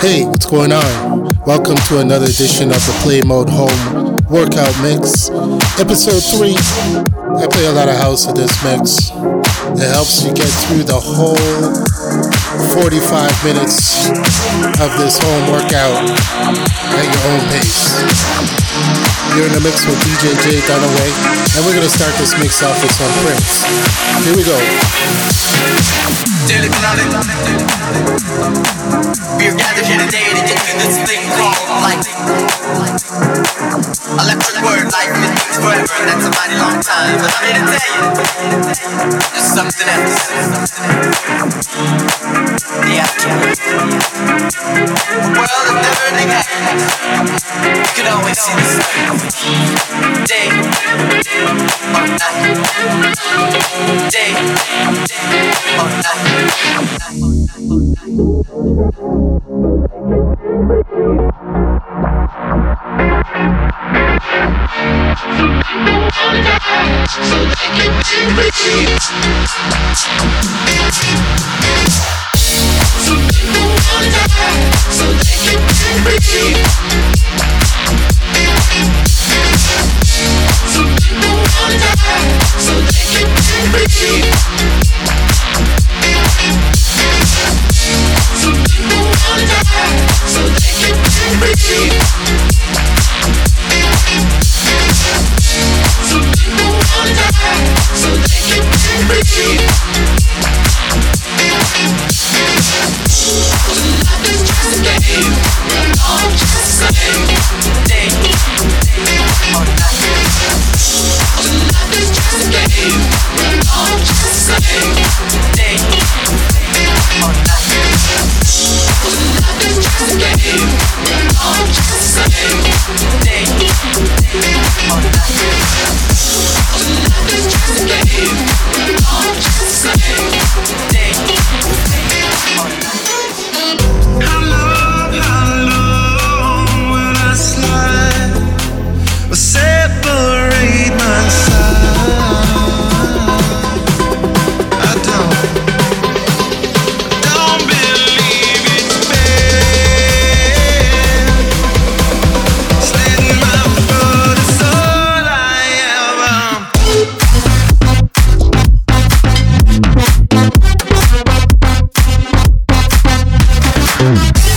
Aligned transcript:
Hey, 0.00 0.24
what's 0.24 0.46
going 0.46 0.72
on? 0.72 1.28
Welcome 1.44 1.76
to 1.88 2.00
another 2.00 2.24
edition 2.24 2.70
of 2.70 2.80
the 2.86 2.98
Play 3.02 3.20
Mode 3.20 3.50
Home 3.50 4.16
Workout 4.32 4.72
Mix, 4.80 5.28
episode 5.76 6.24
3. 6.24 6.56
I 7.36 7.44
play 7.44 7.66
a 7.66 7.72
lot 7.72 7.90
of 7.90 7.96
house 7.96 8.26
in 8.26 8.34
this 8.34 8.56
mix. 8.64 9.10
It 9.76 9.92
helps 9.92 10.24
you 10.24 10.32
get 10.32 10.48
through 10.64 10.88
the 10.88 10.96
whole 10.96 11.36
45 12.72 13.44
minutes 13.44 14.08
of 14.80 14.88
this 14.96 15.20
home 15.20 15.52
workout 15.52 16.00
at 16.96 17.04
your 17.04 17.20
own 17.28 17.44
pace. 17.52 18.69
You're 19.36 19.46
in 19.46 19.54
the 19.54 19.62
mix 19.62 19.86
with 19.86 19.94
DJ 20.02 20.34
J 20.42 20.58
Dunaway, 20.66 21.10
and 21.54 21.64
we're 21.64 21.74
gonna 21.74 21.88
start 21.88 22.10
this 22.18 22.34
mix 22.42 22.62
off 22.66 22.74
with 22.82 22.90
some 22.90 23.06
Prince. 23.22 23.62
Here 24.26 24.34
we 24.34 24.42
go. 24.42 24.58
We're 29.38 29.56
gathered 29.56 29.86
here 29.86 30.02
today 30.02 30.34
to 30.34 30.42
get 30.42 30.58
through 30.58 30.82
this 30.82 30.98
thing 31.06 31.22
called 31.38 31.62
life. 31.78 32.02
Electric 34.18 34.64
word, 34.66 34.90
life 34.90 35.14
means 35.14 35.56
forever, 35.56 35.94
and 36.02 36.08
that's 36.10 36.26
a 36.26 36.32
mighty 36.34 36.58
long 36.58 36.82
time. 36.82 37.14
But 37.22 37.30
I'm 37.38 37.46
here 37.46 37.62
to 37.62 37.70
tell 37.70 37.86
you, 37.94 38.10
there's 39.30 39.46
something 39.46 39.88
else. 39.88 40.26
The 42.82 42.98
afterlife. 42.98 43.62
A 45.10 45.38
world 45.38 45.66
of 45.70 45.76
never-ending 45.80 46.28
happiness. 46.28 46.82
You 47.60 47.92
can 47.94 48.06
always 48.12 48.38
see 48.38 48.54
the 48.54 48.64
sun. 48.64 49.19
Day 49.20 50.48
or 50.48 50.64
night. 50.96 52.40
Day 54.10 54.32
or 55.78 55.88
So 67.10 67.36
they 67.44 67.68
can 67.76 67.92
be 68.36 68.46
free. 68.56 68.86
Some 73.04 73.20
people 73.28 73.68
wanna 73.84 74.24
die 74.32 74.64
so 74.88 75.04
they 75.12 75.36
can 75.76 75.96
be 76.04 76.14
free. 76.24 78.19
Some 78.80 79.19
Boom. 164.00 164.49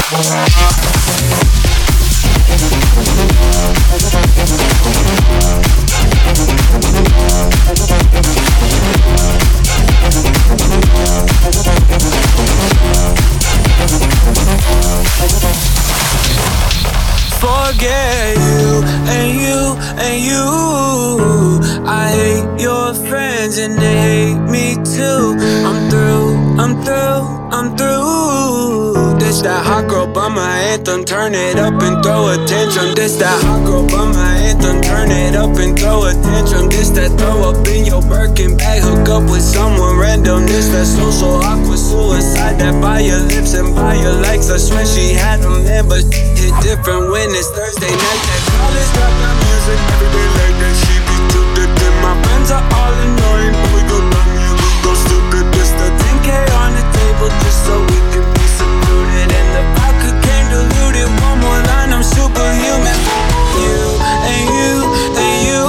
Forget 0.00 0.50
it 31.40 31.58
up 31.58 31.80
and 31.80 32.02
throw 32.04 32.28
a 32.28 32.36
tantrum. 32.44 32.92
This 32.94 33.16
that 33.16 33.32
hot 33.44 33.64
girl 33.64 33.86
by 33.88 34.04
my 34.12 34.34
anthem, 34.52 34.80
turn 34.84 35.10
it 35.10 35.34
up 35.34 35.56
and 35.56 35.72
throw 35.78 36.04
a 36.04 36.12
tantrum. 36.12 36.68
This 36.68 36.90
that 36.96 37.16
throw 37.16 37.48
up 37.48 37.64
in 37.66 37.86
your 37.86 38.02
Birkin 38.02 38.56
bag, 38.56 38.82
hook 38.84 39.08
up 39.08 39.24
with 39.30 39.42
someone 39.42 39.96
random. 39.96 40.44
This 40.46 40.68
that 40.74 40.86
social 40.86 41.40
awkward 41.40 41.80
suicide 41.80 42.60
that 42.60 42.76
by 42.82 43.00
your 43.00 43.20
lips 43.32 43.54
and 43.54 43.74
by 43.74 43.96
your 43.96 44.14
likes. 44.20 44.50
I 44.50 44.58
swear 44.58 44.84
she 44.84 45.16
had 45.16 45.40
them 45.40 45.64
there, 45.64 45.84
but 45.84 46.04
hit 46.12 46.54
different 46.60 47.08
when 47.10 47.32
it's 47.32 47.48
Thursday 47.56 47.90
night. 47.90 48.20
That 48.28 48.42
college 48.54 48.90
dropout 48.96 49.36
music 49.48 49.78
every 49.96 50.10
day 50.12 50.28
like 50.36 50.56
that. 50.60 50.74
She 50.84 50.94
be 51.08 51.16
too 51.32 51.46
good. 51.56 51.70
Then 51.80 51.94
my 52.04 52.14
friends 52.26 52.50
are 52.52 52.64
all 52.64 52.94
annoying, 53.06 53.54
but 53.56 53.70
we 53.72 53.82
go 53.88 53.98
dumb, 54.12 54.30
yeah, 54.36 54.52
we 54.52 54.70
go 54.84 54.92
stupid. 55.08 55.44
This 55.56 55.72
the 55.78 55.88
10k 55.88 56.28
on 56.60 56.76
the 56.76 56.84
table 56.92 57.30
just 57.40 57.64
so 57.64 57.74
we 57.88 57.99
superhuman. 62.16 62.98
You 63.60 63.78
and 64.30 64.44
you 64.56 64.74
and 65.18 65.36
you. 65.48 65.64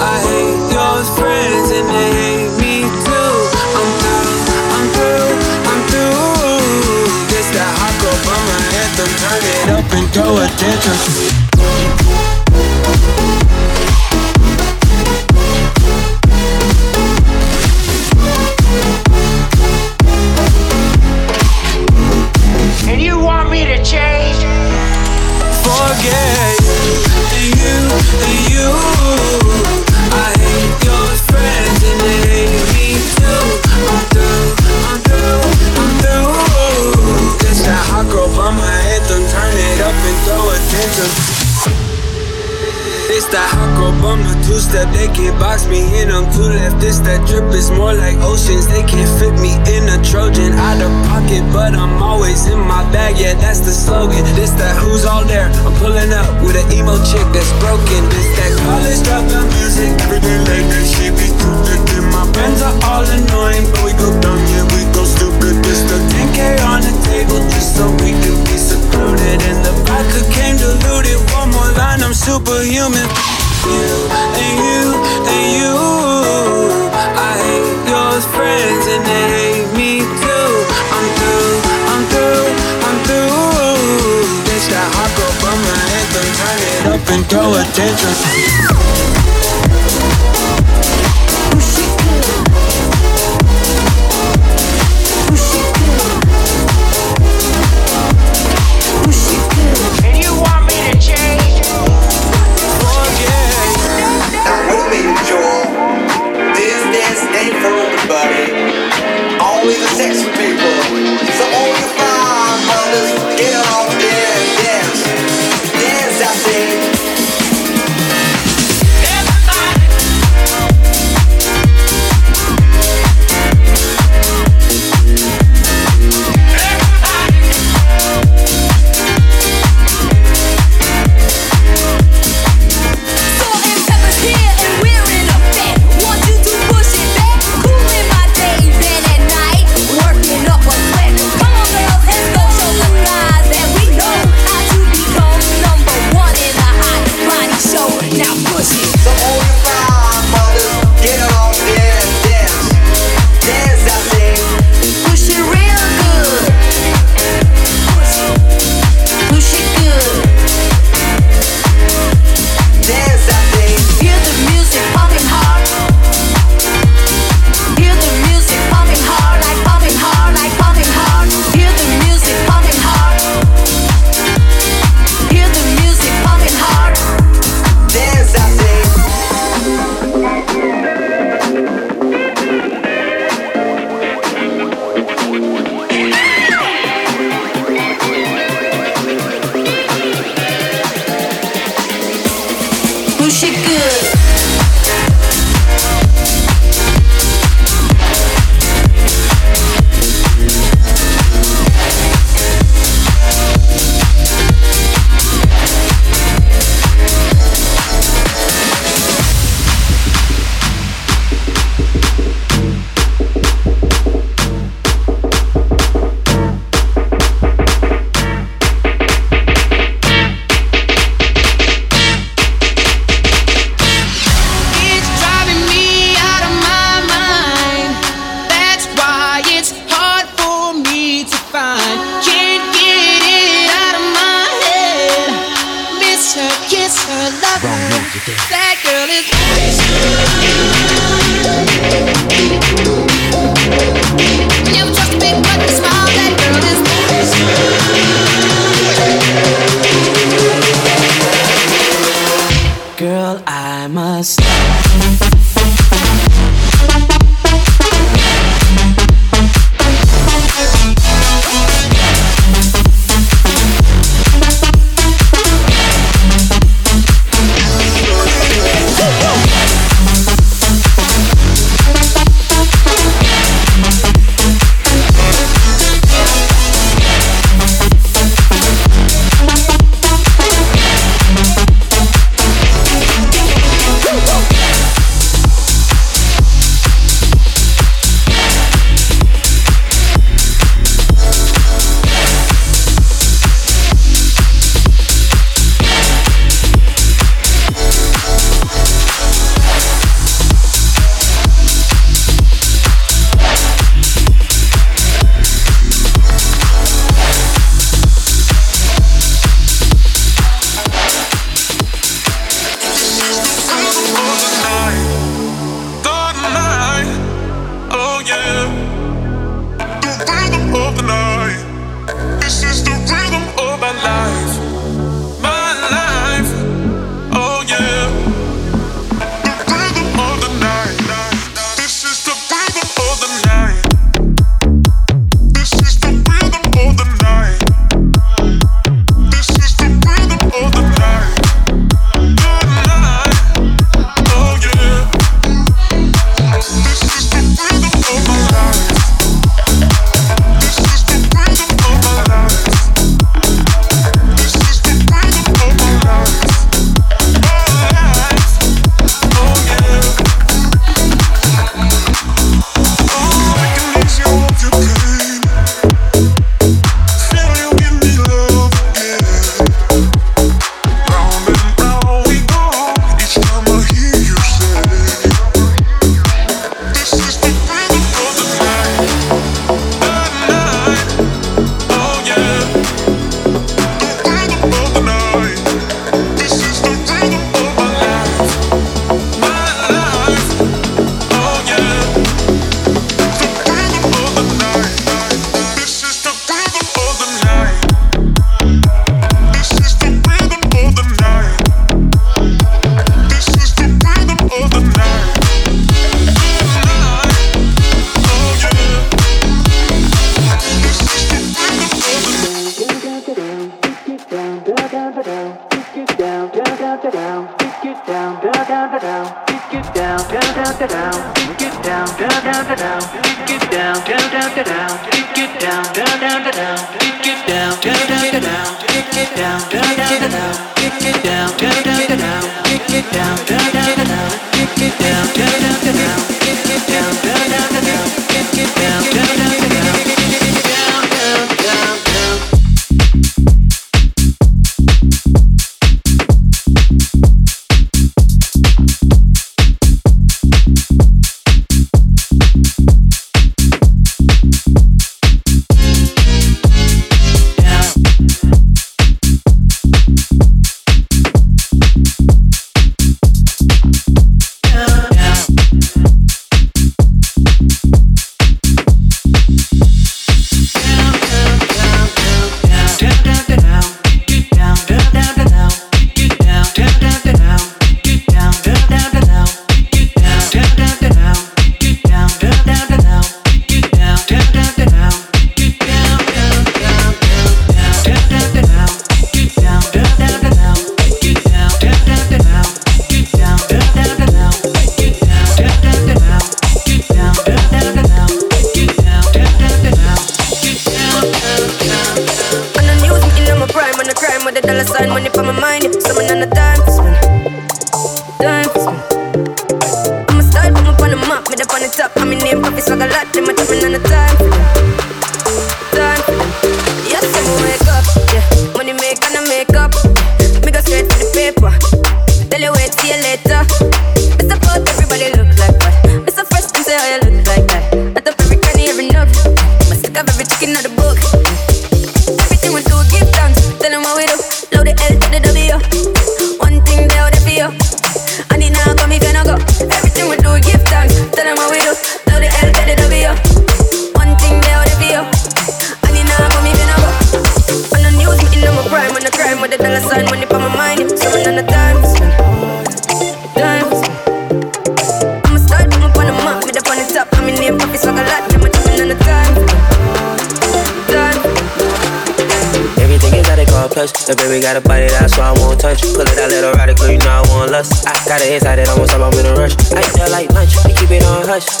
I 0.00 0.14
hate 0.28 0.62
your 0.72 0.96
friends 1.18 1.68
and 1.70 1.86
they 1.88 2.10
hate 2.20 2.52
me 2.60 2.74
too. 3.06 3.32
I'm 3.78 3.90
through, 4.00 4.36
I'm 4.76 4.86
through, 4.96 5.32
I'm 5.70 5.80
through. 5.90 7.28
This 7.30 7.48
that 7.56 7.70
hot 7.78 7.94
girl 8.00 8.18
my 8.28 8.60
anthem, 8.82 9.10
turn 9.22 9.42
it 9.54 9.66
up 9.76 9.88
and 9.92 10.06
throw 10.12 10.32
a 10.38 11.53
pocket, 51.34 51.52
but 51.52 51.74
I'm 51.74 52.02
always 52.02 52.46
in 52.46 52.58
my 52.58 52.82
bag. 52.92 53.18
Yeah, 53.18 53.34
that's 53.34 53.60
the 53.60 53.72
slogan. 53.72 54.24
This 54.34 54.50
that 54.58 54.76
who's 54.76 55.04
all 55.04 55.24
there. 55.24 55.50
I'm 55.66 55.74
pulling 55.78 56.12
up 56.12 56.28
with 56.42 56.56
an 56.56 56.66
emo 56.72 56.96
chick 57.02 57.26
that's 57.32 57.50
broken. 57.58 58.02
This 58.10 58.28
that 58.38 58.52
college 58.62 59.00
dropout 59.02 59.46
music. 59.58 59.90
Every 60.04 60.20
day 60.20 60.38
like 60.38 60.66
that, 60.70 60.86
she 60.86 61.10
be 61.10 61.28
too 61.34 61.54
good. 61.66 61.80
Then 61.90 62.06
my 62.10 62.24
friends 62.32 62.62
are 62.62 62.76
all 62.86 63.04
annoying, 63.04 63.66
but 63.72 63.82
we 63.84 63.92
go 63.98 64.10
dumb. 64.20 64.40
Yeah, 64.50 64.66
we 64.74 64.86
go 64.94 65.04
stupid. 65.04 65.54
This 65.64 65.82
the 65.90 65.98
10k 66.14 66.62
on 66.66 66.82
the 66.82 66.94
table 67.06 67.40
just 67.50 67.76
so 67.76 67.90
we 68.02 68.14
can 68.14 68.38
be 68.46 68.56
secluded. 68.58 69.38
And 69.42 69.58
the 69.64 69.72
vodka 69.86 70.22
came 70.30 70.56
diluted. 70.56 71.18
One 71.34 71.50
more 71.50 71.72
line, 71.74 72.02
I'm 72.02 72.14
superhuman. 72.14 73.08
You 73.64 74.03
On 431.56 431.60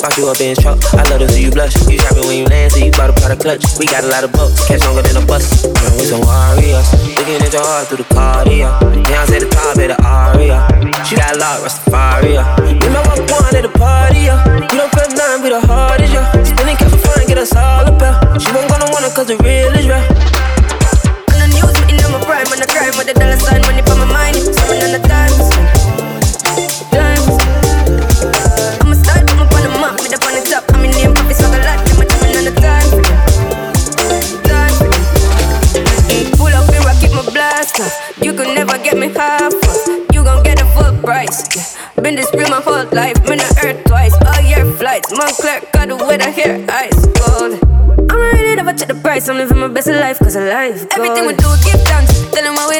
hush. 0.04 0.18
You 0.18 0.28
up 0.28 0.40
in 0.40 0.52
his 0.52 0.58
truck, 0.58 0.78
I 0.92 1.02
love 1.08 1.20
to 1.20 1.28
see 1.28 1.44
you 1.44 1.50
blush. 1.50 1.74
You 1.88 1.96
it 1.96 2.24
when 2.28 2.36
you 2.38 2.46
land, 2.46 2.72
so 2.72 2.84
you 2.84 2.92
pot 2.92 3.10
a 3.10 3.36
clutch. 3.36 3.64
We 3.78 3.86
got 3.86 4.04
a 4.04 4.08
lot 4.08 4.24
of 4.24 4.32
bucks, 4.32 4.66
catch 4.68 4.84
longer 4.84 5.02
than 5.02 5.16
a 5.16 5.24
bus. 5.26 5.64
Man, 5.64 5.92
we 5.96 6.04
some 6.04 6.20
warriors, 6.20 6.88
looking 7.16 7.40
at 7.40 7.52
your 7.52 7.64
heart 7.64 7.88
through 7.88 8.04
the 8.04 8.08
cardio. 8.12 8.68
Beyonce 9.04 9.40
the 9.40 9.48
top 9.48 9.76
of 9.76 9.88
the 9.88 9.96
aria. 10.04 10.68
She 11.08 11.16
got 11.16 11.36
a 11.36 11.38
lot, 11.38 11.64
Rastafaria. 11.64 12.44
We 12.60 12.88
my 12.92 13.00
walk 13.08 13.24
one 13.32 13.56
at 13.56 13.64
the 13.64 13.72
party, 13.72 14.28
yeah. 14.28 14.44
You 14.72 14.78
don't 14.78 14.92
feel 14.92 15.08
nothing, 15.16 15.42
be 15.42 15.48
the 15.48 15.60
hardest, 15.60 16.12
yeah. 16.12 16.28
Spinning 16.44 16.76
cash 16.76 16.90
for 16.90 16.98
fun, 16.98 17.26
get 17.26 17.38
us 17.38 17.54
all 17.56 17.88
up. 17.88 18.40
She 18.40 18.52
won't 18.52 18.68
gonna 18.68 18.90
want 18.92 19.04
it, 19.08 19.14
cause 19.14 19.26
the 19.26 19.36
real 19.40 19.72
is 19.72 19.88
real. 19.88 20.13
I'm 49.28 49.38
living 49.38 49.58
my 49.58 49.68
best 49.68 49.88
life 49.88 50.18
cause 50.18 50.36
I 50.36 50.44
life. 50.44 50.86
Everything 50.92 51.26
we 51.26 51.32
do, 51.32 51.48
give 51.64 51.80
thanks. 51.88 52.12
Tell 52.32 52.44
them 52.44 52.54
what 52.54 52.68
we 52.68 52.76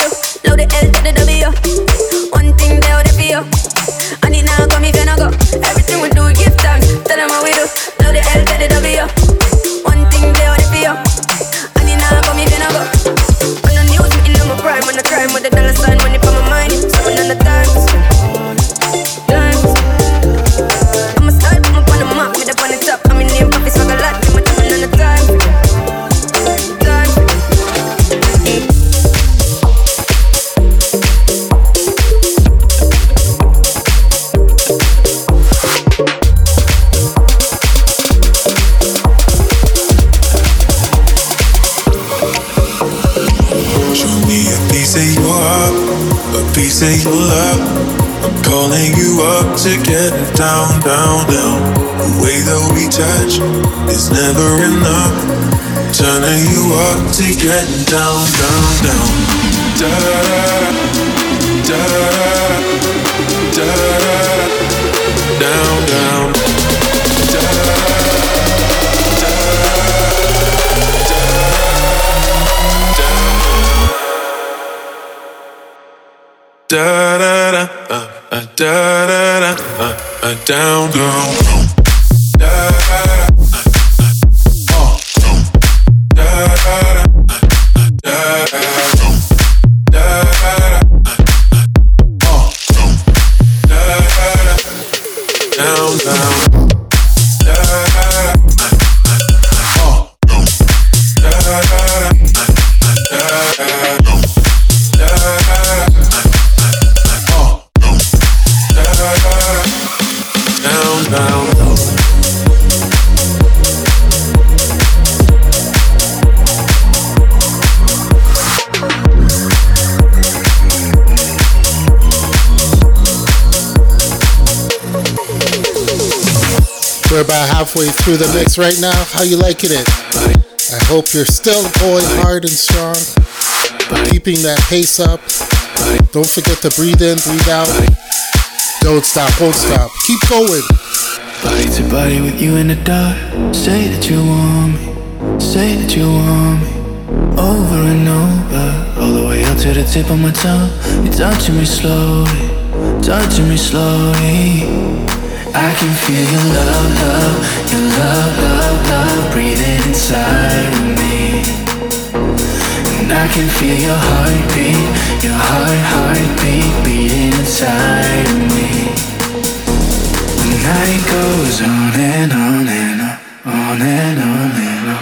down, 50.32 50.80
down, 50.80 51.26
down. 51.28 51.60
The 52.00 52.10
way 52.22 52.40
that 52.40 52.62
we 52.72 52.88
touch 52.88 53.40
is 53.92 54.10
never 54.10 54.48
enough. 54.64 55.16
Turning 55.92 56.44
you 56.48 56.72
up 56.88 57.12
to 57.14 57.26
get 57.36 57.66
down, 57.86 58.24
down, 58.40 58.72
down. 58.84 59.34
Da 59.78 60.53
down 80.42 80.90
down 80.90 81.43
through 128.04 128.18
the 128.18 128.28
mix 128.36 128.58
right 128.58 128.76
now. 128.80 128.92
How 129.16 129.22
you 129.22 129.38
liking 129.38 129.72
it? 129.72 129.88
I 130.68 130.80
hope 130.92 131.14
you're 131.14 131.24
still 131.24 131.64
going 131.80 132.04
hard 132.20 132.44
and 132.44 132.52
strong, 132.52 133.00
keeping 134.12 134.44
that 134.44 134.60
pace 134.68 135.00
up. 135.00 135.24
Don't 136.12 136.28
forget 136.28 136.60
to 136.60 136.70
breathe 136.76 137.00
in, 137.00 137.16
breathe 137.24 137.48
out. 137.48 137.64
Don't 138.84 139.04
stop, 139.04 139.32
won't 139.40 139.56
stop. 139.56 139.90
Keep 140.04 140.20
going. 140.28 140.60
Body 141.40 141.64
to 141.64 141.82
body 141.88 142.20
with 142.20 142.40
you 142.40 142.56
in 142.56 142.68
the 142.68 142.76
dark. 142.84 143.16
Say 143.56 143.88
that 143.88 144.04
you 144.10 144.20
want 144.20 144.76
me. 144.76 145.40
Say 145.40 145.80
that 145.80 145.96
you 145.96 146.04
want 146.04 146.60
me. 146.60 146.76
Over 147.40 147.88
and 147.88 148.04
over. 148.04 149.00
All 149.00 149.12
the 149.16 149.26
way 149.26 149.44
up 149.44 149.56
to 149.64 149.72
the 149.72 149.82
tip 149.82 150.10
of 150.10 150.20
my 150.20 150.30
tongue. 150.30 150.68
You're 151.04 151.14
touching 151.14 151.56
me 151.56 151.64
slowly. 151.64 152.28
Touching 153.00 153.48
me 153.48 153.56
slowly. 153.56 155.23
I 155.56 155.72
can 155.78 155.92
feel 156.02 156.24
your 156.34 156.46
love, 156.58 156.90
love. 156.98 157.36
Your 157.70 157.84
love, 157.98 158.32
love, 158.42 158.78
love. 158.90 159.32
Breathing 159.32 159.86
inside 159.86 160.66
of 160.74 160.86
me. 160.98 161.46
And 162.98 163.12
I 163.12 163.28
can 163.28 163.48
feel 163.48 163.78
your 163.78 164.00
heartbeat. 164.08 164.86
Your 165.22 165.38
heart, 165.38 165.82
heartbeat. 165.94 166.74
Beating 166.84 167.32
inside 167.38 168.26
of 168.34 168.38
me. 168.50 168.90
The 170.42 170.50
night 170.66 171.02
goes 171.06 171.62
on 171.62 172.00
and 172.02 172.32
on 172.32 172.66
and 172.66 173.00
on, 173.00 173.18
on 173.46 173.82
and 173.82 174.18
on 174.18 174.50
and 174.50 174.88
on. 174.88 174.88
on. 174.88 174.93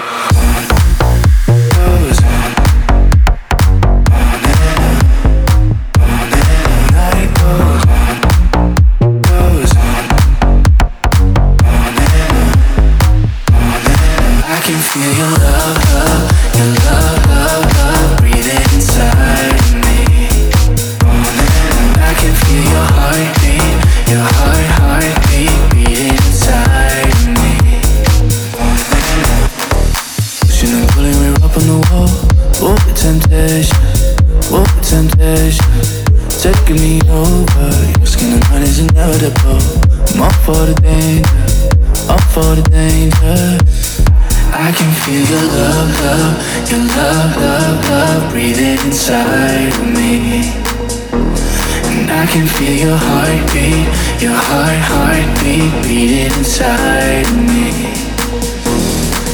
beat 55.83 56.27
inside 56.27 57.29
me. 57.48 57.70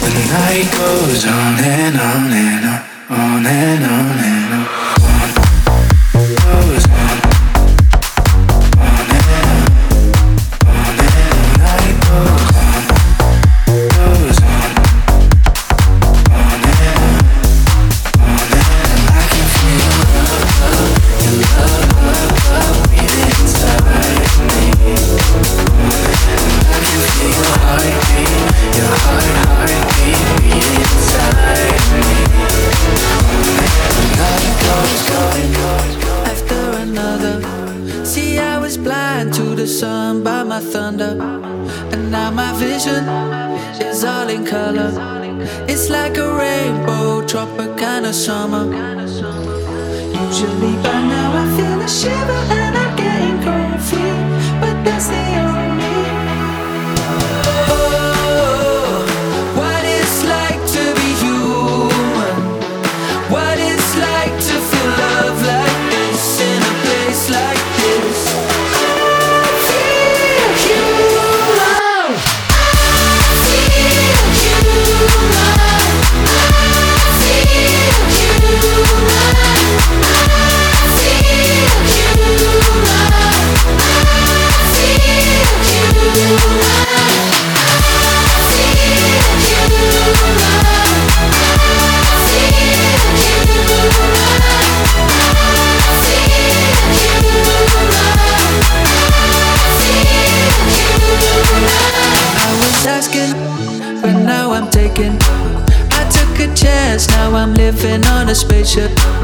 The 0.05 0.13
night 0.33 0.69
goes 0.77 1.25
on 1.27 1.55
and 1.59 1.97
on 1.97 2.33
and 2.33 2.65
on, 2.67 2.81
on 3.19 3.47
and 3.47 3.85
on. 3.85 4.08
a 108.29 108.35
spaceship. 108.35 109.18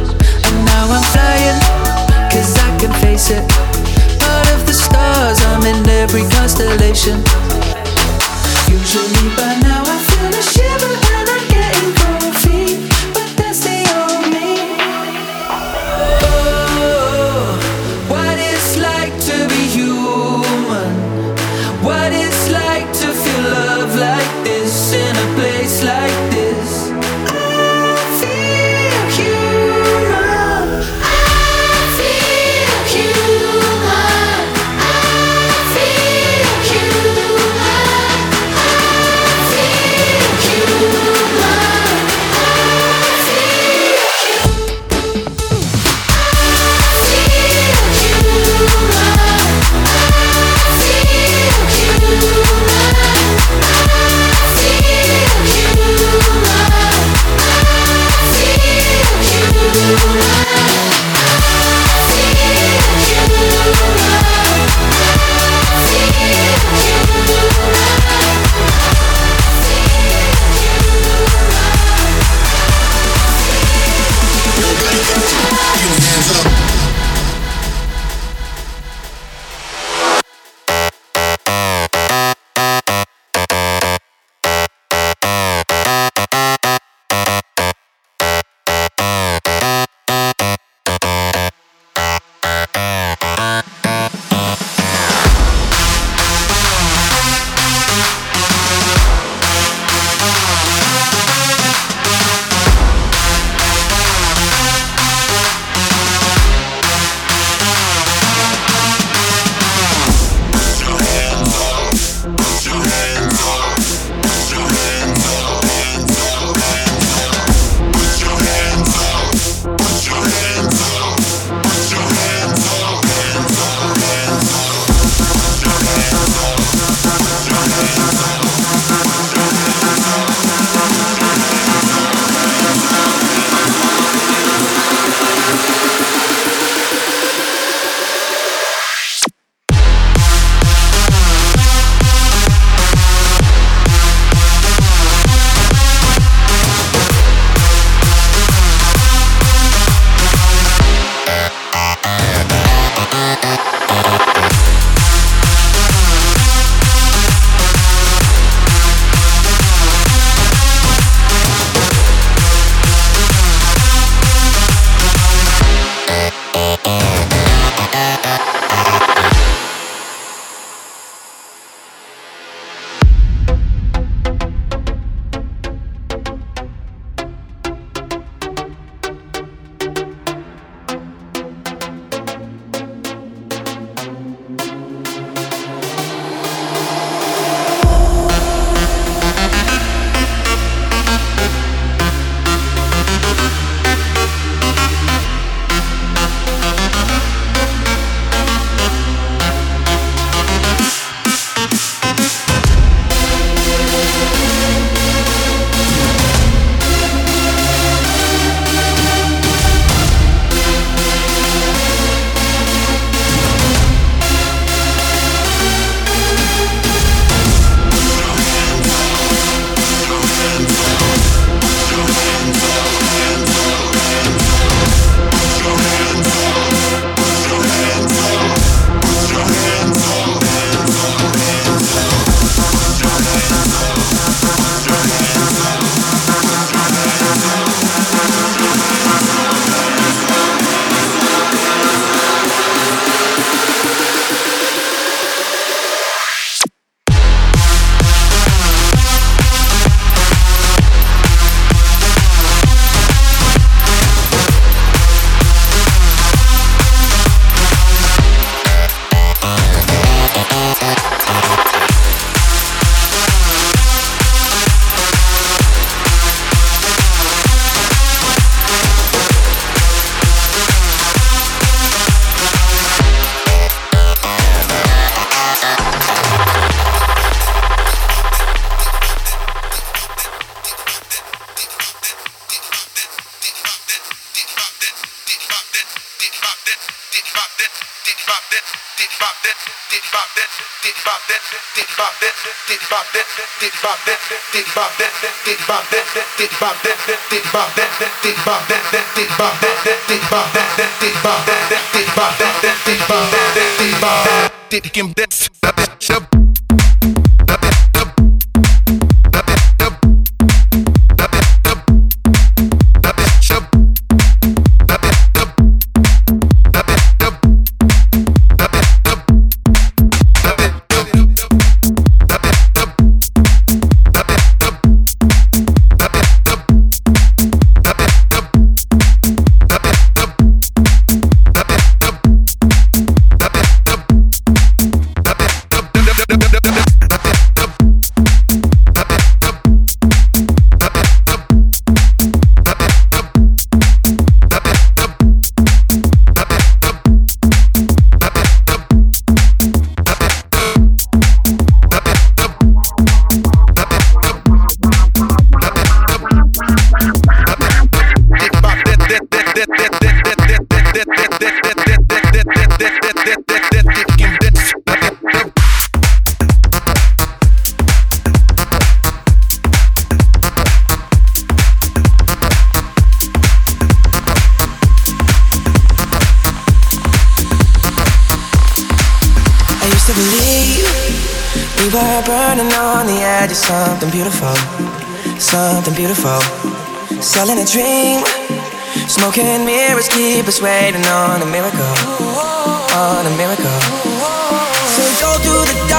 I 304.97 305.24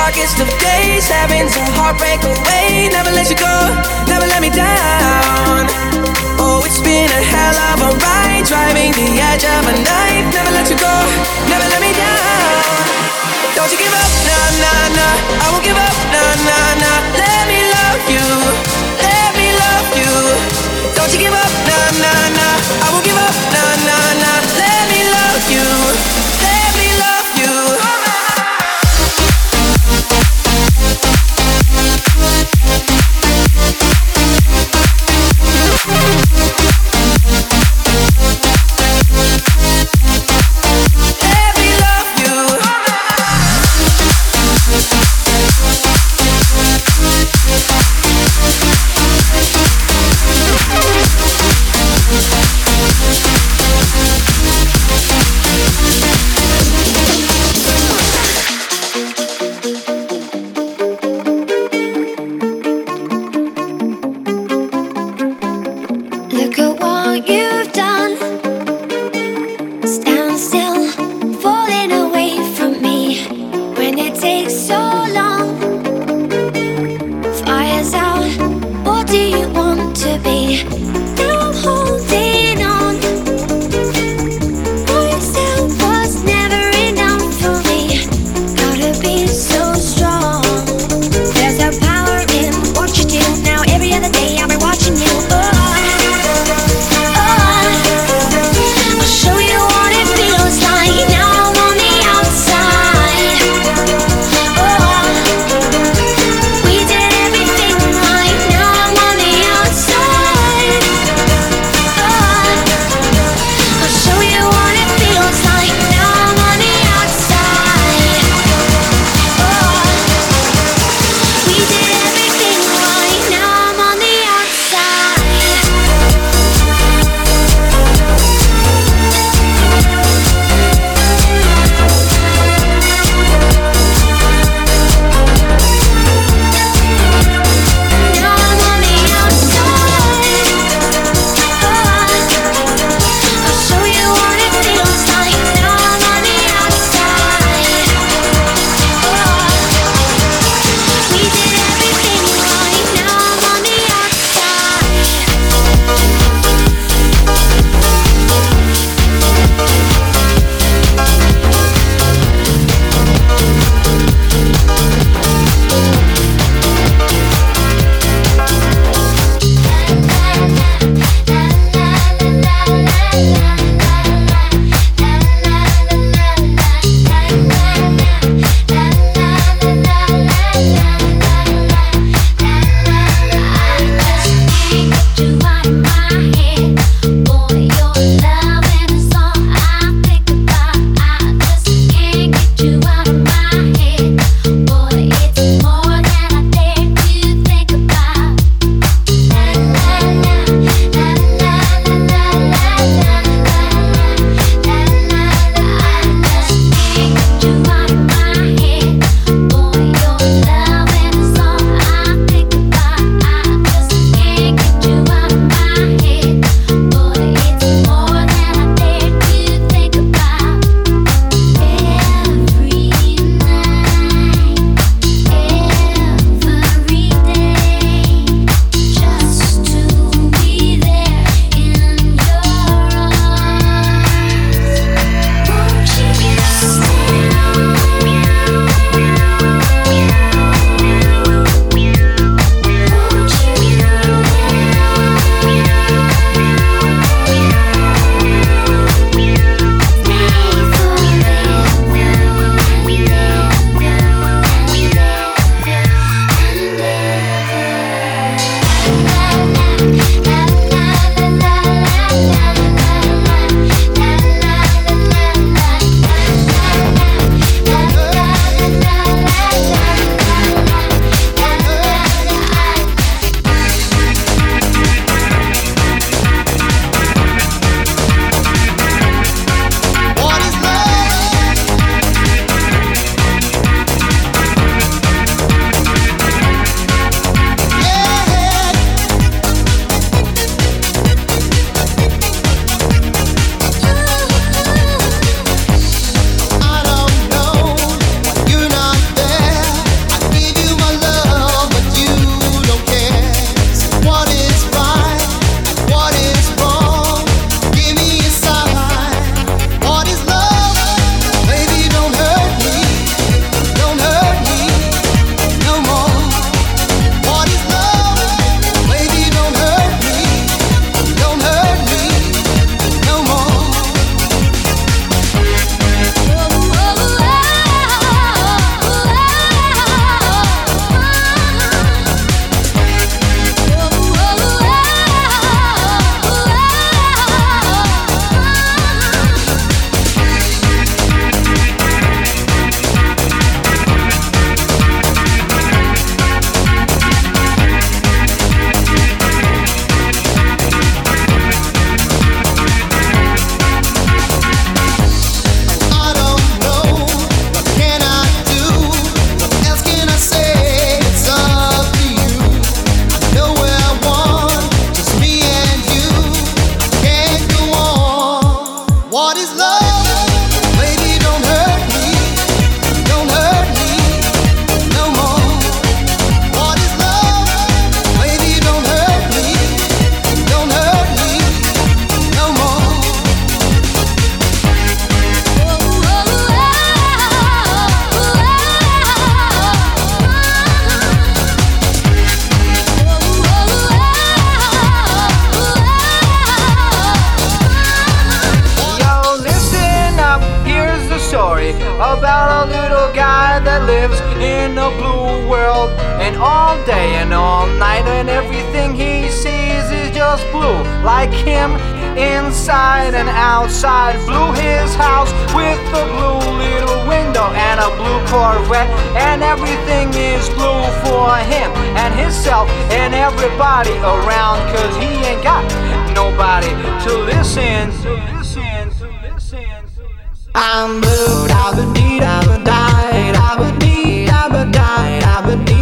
darkest 0.05 0.37
of 0.37 0.49
days, 0.61 1.09
having 1.09 1.49
to 1.49 1.61
heartbreak 1.73 2.21
away. 2.21 2.93
Never 2.93 3.09
let 3.09 3.25
you 3.25 3.33
go, 3.41 3.55
never 4.05 4.29
let 4.29 4.37
me 4.37 4.53
down. 4.53 5.65
Oh, 6.37 6.61
it's 6.61 6.77
been 6.77 7.09
a 7.09 7.21
hell 7.25 7.57
of 7.73 7.89
a 7.89 7.91
ride, 8.05 8.45
driving 8.45 8.93
the 8.93 9.07
edge 9.17 9.41
of 9.41 9.65
a 9.65 9.73
knife. 9.73 10.25
Never 10.29 10.51
let 10.53 10.69
you 10.69 10.77
go, 10.77 10.93
never 11.49 11.65
let 11.73 11.81
me 11.81 11.89
down. 11.89 12.85
Don't 13.57 13.71
you 13.73 13.81
give 13.81 13.89
up, 13.97 14.11
nah, 14.29 14.61
nah, 14.61 14.93
nah. 14.93 15.41
I 15.41 15.45
won't 15.49 15.65
give 15.65 15.73
up, 15.73 15.97
nah, 16.13 16.33
nah, 16.45 16.69
nah. 16.85 16.97
Let 17.17 17.43
me 17.49 17.65
love 17.65 18.05
you, 18.05 18.27
let 19.01 19.29
me 19.33 19.57
love 19.57 19.89
you. 19.97 20.13
Don't 20.93 21.09
you 21.17 21.17
give 21.17 21.33
up, 21.33 21.51
nah, 21.65 21.89
nah, 21.97 22.21
nah. 22.37 22.55
I 22.85 22.87
won't 22.93 23.05
give 23.09 23.17
up, 23.17 23.33
nah, 23.57 23.73
nah. 23.89 24.04
nobody 423.65 423.97
around 423.97 424.59
cause 424.75 424.95
he 424.97 425.07
ain't 425.25 425.41
got 425.41 425.65
nobody 426.13 426.69
to 427.03 427.17
listen. 427.25 427.89
I'm 430.53 431.01
blue, 431.01 431.47
I've 431.49 431.75
been 431.75 431.91
deed, 431.93 432.21
I've 432.21 432.47
been 432.47 432.63
died, 432.63 433.35
I've 433.35 433.57
been 433.57 433.79
deed, 433.79 434.29
I've 434.29 434.51
been 434.51 434.71
died, 434.71 435.23
I've 435.23 435.47
been 435.47 435.74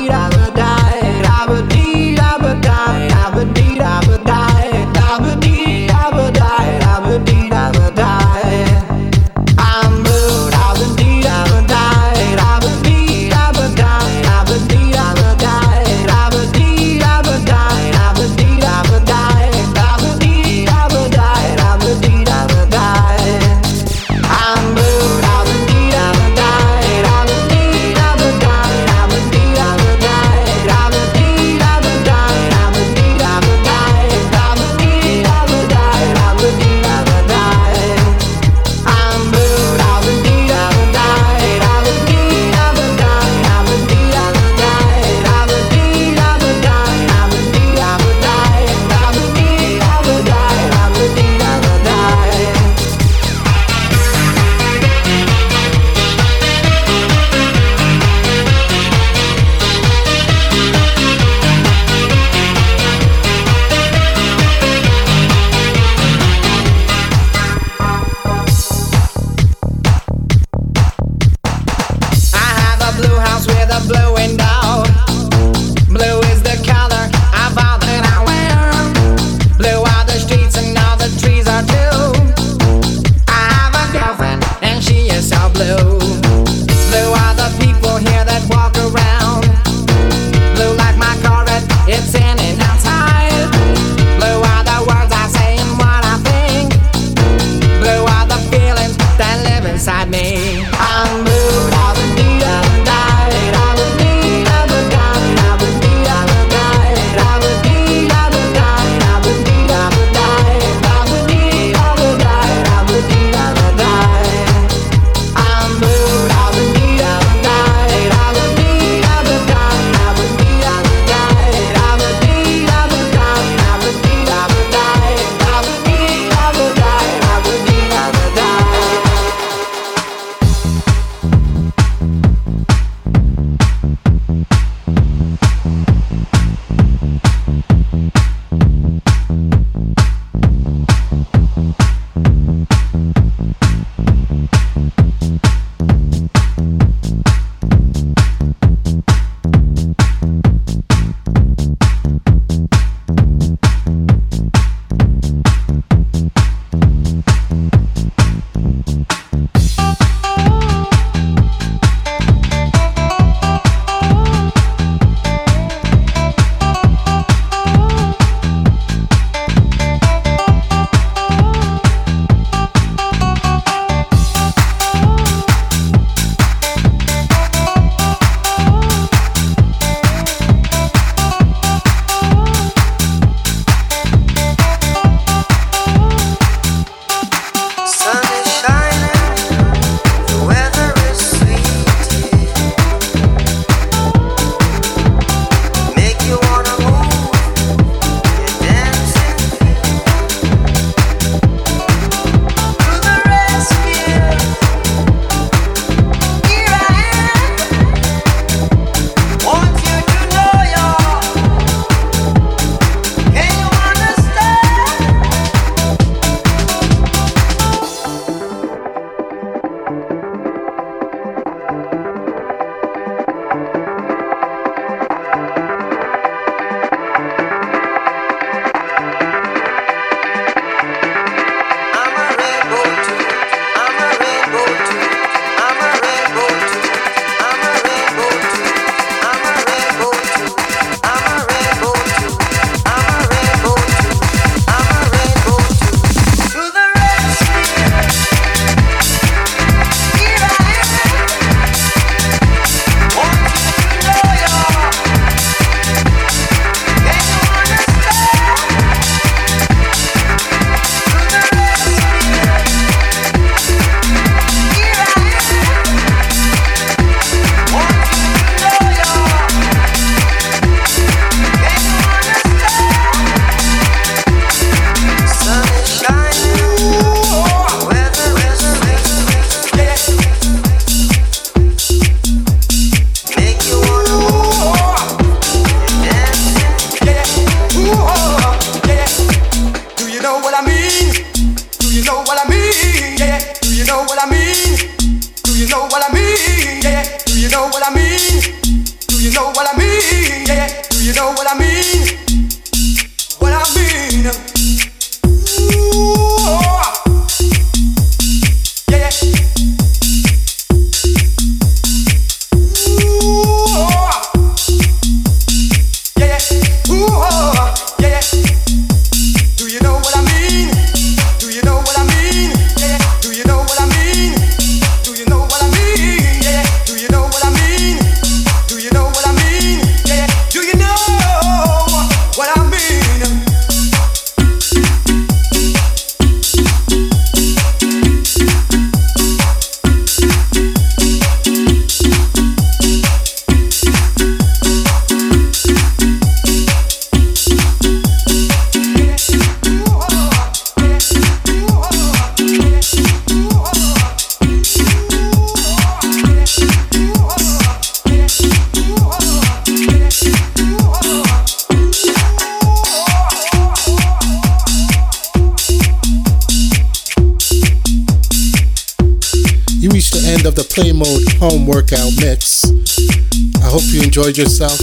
enjoyed 374.15 374.37
yourself. 374.37 374.79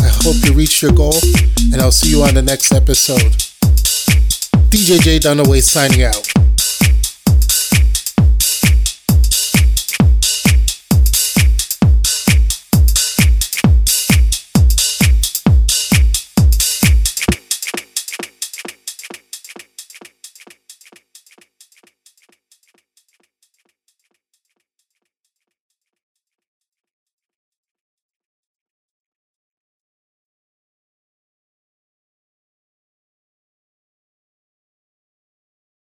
I 0.00 0.08
hope 0.24 0.34
you 0.44 0.52
reached 0.52 0.82
your 0.82 0.90
goal, 0.90 1.14
and 1.72 1.80
I'll 1.80 1.92
see 1.92 2.10
you 2.10 2.24
on 2.24 2.34
the 2.34 2.42
next 2.42 2.72
episode. 2.72 3.20
DJ 4.68 5.20
Dunaway 5.20 5.62
signing 5.62 6.02
out. 6.02 6.33